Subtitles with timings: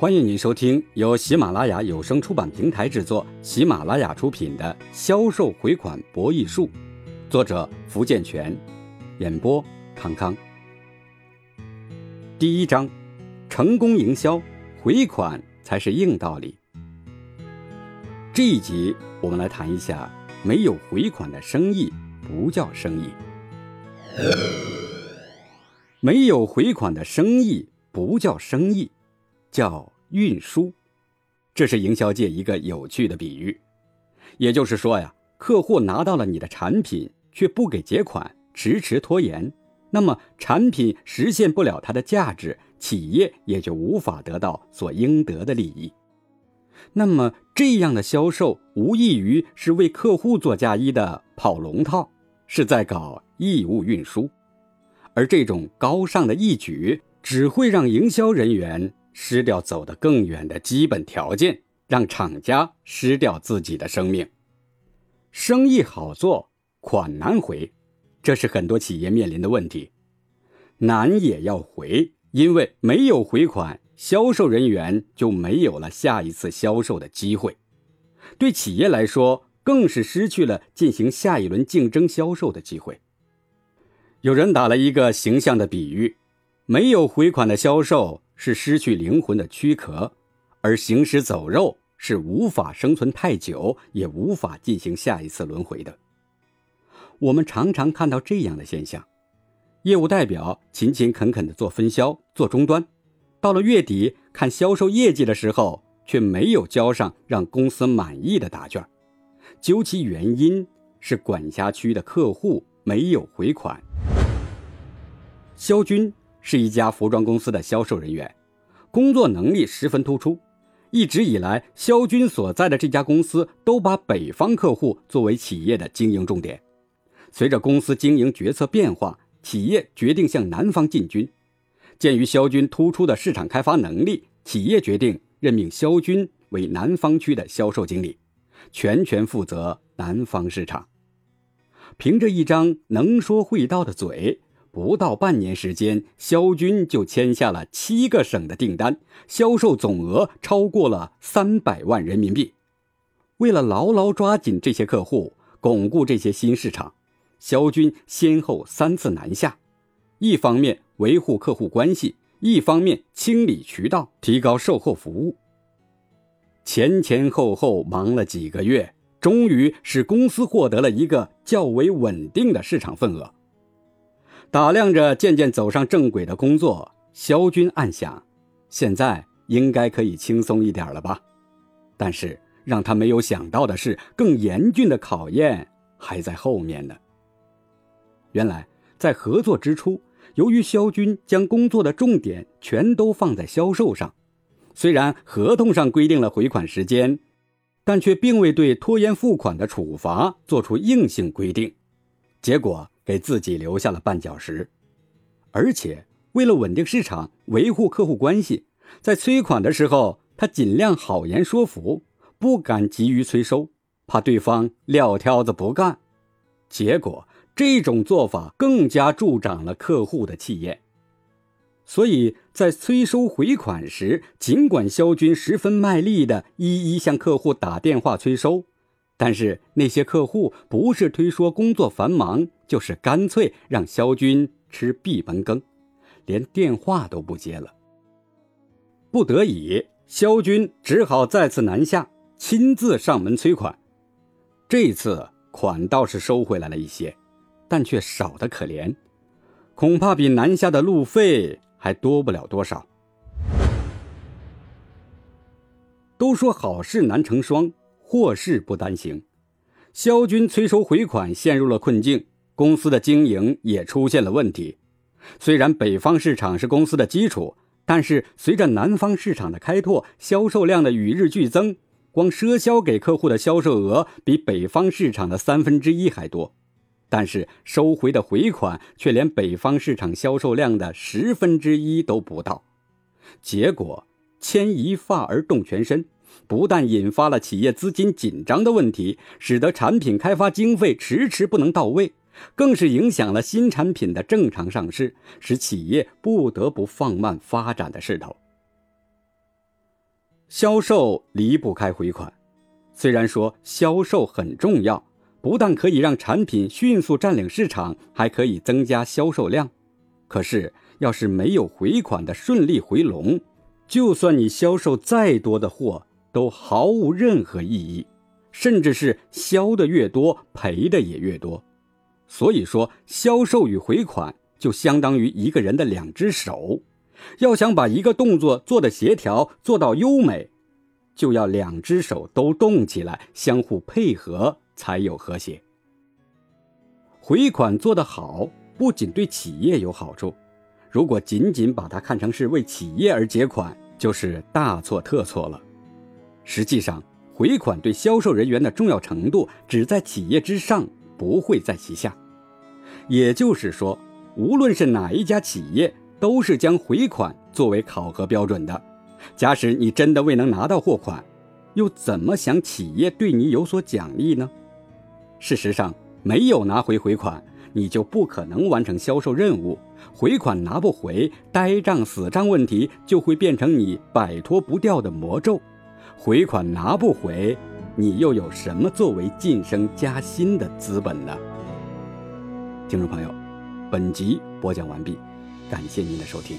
[0.00, 6.68] 欢迎您收听由喜马拉雅有声出版平台制作、喜马拉雅出品的《销售回款博弈术》，
[7.28, 8.56] 作者福建泉，
[9.18, 9.62] 演播
[9.96, 10.36] 康康。
[12.38, 12.88] 第一章：
[13.50, 14.40] 成功营销，
[14.80, 16.56] 回款才是硬道理。
[18.32, 20.08] 这一集我们来谈一下，
[20.44, 21.92] 没有回款的生意
[22.22, 23.08] 不叫生意。
[25.98, 28.88] 没有回款的生意不叫生意。
[29.50, 30.72] 叫运输，
[31.54, 33.60] 这是营销界一个有趣的比喻。
[34.38, 39.52] 也就是说呀，客户拿到了你的产品却不给结款，迟迟拖延，
[39.90, 45.92] 那么产品实现不了它的价值，企业也就无法得到所应得的利益。
[46.92, 52.08] 那么这样的销售无异于是为客户做嫁衣的跑龙套，
[52.46, 54.30] 是在搞义务运输。
[55.14, 58.94] 而这种高尚的义举，只会让营销人员。
[59.12, 64.28] 失掉走得更远的基本条件，让厂家失掉自己的生命。
[65.30, 67.72] 生意好做，款难回，
[68.22, 69.90] 这是很多企业面临的问题。
[70.78, 77.56] 难也要回，因为没有回款，销售人员就没有了下一次销售的机会。
[78.38, 83.00] 对企业来说，更是失去了进行下一轮竞争销售的机会。
[84.20, 86.16] 有人打了一个形象的比喻：
[86.66, 88.22] 没有回款的销售。
[88.38, 90.10] 是失去灵魂的躯壳，
[90.60, 95.98] 而行尸走肉是无法生存太久，也无法进行下一次轮回的。
[97.18, 99.04] 我们常常看到这样的现象：
[99.82, 102.86] 业务代表勤勤恳恳地做分销、做终端，
[103.40, 108.82] 到了月底看销售业绩的时候，却没有交上让公司满意的答卷。
[109.60, 110.64] 究其原因，
[111.00, 113.82] 是管辖区的客户没有回款。
[115.56, 116.12] 肖军。
[116.50, 118.34] 是一家服装公司的销售人员，
[118.90, 120.38] 工作能力十分突出。
[120.90, 126.58] 一直以来，肖军所在的这家公司都把北方客户作为企业的经营重点。
[127.30, 131.30] 随着公司经营决策变化，企业决定向南方进军。
[131.98, 138.16] 鉴于肖军突出的市场开发能力，企业决定任命肖军为南方区的销售经理，
[138.72, 140.88] 全权负责南方市场。
[141.98, 144.40] 凭着一张能说会道的嘴。
[144.70, 152.54] 不到半年时间，肖军就签下了七个省的订单，销售总额超过了三百万人民币。
[153.38, 156.94] 为了牢牢抓紧这些客户，巩固这些新市场，
[157.38, 159.58] 肖军先后三次南下，
[160.18, 165.36] 一方面维护客户关系，一方面清理渠道，提高售后服务。
[166.64, 173.32] 前前后后忙了几个月，终于使公司获得了一个较为稳定的市场份额。
[174.50, 178.22] 打量着渐渐走上正轨的工作，肖军暗想：
[178.70, 181.20] 现在应该可以轻松一点了吧？
[181.98, 186.96] 但是让他没有想到的是，更严峻的考验还在后面呢。
[188.32, 188.66] 原来，
[188.96, 190.00] 在合作之初，
[190.36, 194.14] 由于肖军将工作的重点全都放在销售上，
[194.74, 197.18] 虽然合同上规定了回款时间，
[197.84, 201.74] 但却并未对拖延付款的处罚做出硬性规定，
[202.40, 202.90] 结果。
[203.08, 204.68] 给自己留下了绊脚石，
[205.50, 208.66] 而且为了稳定市场、维护客户关系，
[209.00, 212.02] 在催款的时候，他尽量好言说服，
[212.38, 213.70] 不敢急于催收，
[214.06, 216.00] 怕对方撂挑子不干。
[216.68, 217.26] 结果
[217.56, 220.80] 这种做法更加助长了客户的气焰。
[221.86, 228.66] 所以在催收回款时，尽管肖军十分卖力的一一向客户打电话催收。
[229.18, 235.60] 但是那些客户不是推说工作繁忙，就是干脆让肖军吃闭门羹，
[236.24, 237.74] 连电话都不接了。
[239.10, 243.76] 不得已，肖军只好再次南下，亲自上门催款。
[244.68, 247.16] 这次款倒是收回来了一些，
[247.66, 248.94] 但却少得可怜，
[249.74, 252.86] 恐怕比南下的路费还多不了多少。
[256.16, 257.72] 都说好事难成双。
[258.10, 259.22] 祸事不单行，
[259.92, 262.24] 肖军催收回款陷入了困境，
[262.54, 264.78] 公司的经营也出现了问题。
[265.38, 271.76] 虽然北方市场是公司的基础，但是随着南方市场的开拓，销售量的与日俱增，
[272.10, 276.54] 光赊销给客户的销售额比北方市场的三分之一还多，
[277.10, 282.64] 但是收回的回款却连北方市场销售量的十分之一都不到，
[283.42, 284.06] 结果
[284.40, 286.06] 牵一发而动全身。
[286.46, 292.12] 不但引发了企业资金紧张的问题，使得产品开发经费迟迟不能到位，
[292.54, 298.36] 更是影响了新产品的正常上市，使企业不得不放慢发展的势头。
[300.48, 302.32] 销售离不开回款。
[302.94, 305.04] 虽然说销售很重要，
[305.40, 309.70] 不但可以让产品迅速占领市场，还可以增加销售量。
[310.26, 313.40] 可是，要是没有回款的顺利回笼，
[313.86, 316.07] 就算你销售再多的货，
[316.38, 318.06] 都毫无任何意义，
[318.52, 321.60] 甚至是销的越多，赔的也越多。
[322.28, 326.80] 所以说，销售与回款就相当于一个人的两只手。
[327.40, 330.48] 要想把一个动作做得协调，做到优美，
[331.16, 335.60] 就要两只手都动起来，相互配合才有和谐。
[337.18, 340.32] 回款做得好，不仅对企业有好处，
[340.88, 345.60] 如果仅仅把它看成是为企业而结款，就是大错特错了。
[346.50, 347.02] 实际上，
[347.34, 352.16] 回款对销售人员的重要程度只在企业之上，不会在其下。
[353.06, 353.98] 也就是说，
[354.34, 355.92] 无论是哪一家企业。
[356.20, 358.82] 都是将回款作为考核标准的。
[359.36, 361.22] 假使你真的未能拿到货款，
[361.74, 364.50] 又怎么想企业对你有所奖励呢？
[365.38, 365.94] 事实上，
[366.24, 367.40] 没有拿回回款，
[367.72, 369.78] 你就不可能完成销售任务。
[370.12, 375.60] 回款拿不回，呆账死账问题就会变成你摆脱不掉的魔咒。
[376.20, 377.56] 回款拿不回，
[377.94, 381.32] 你又有什么作为晋升加薪的资本呢？
[382.88, 383.32] 听众朋友，
[383.88, 385.16] 本集播讲完毕。
[385.70, 386.58] 感谢您的收听。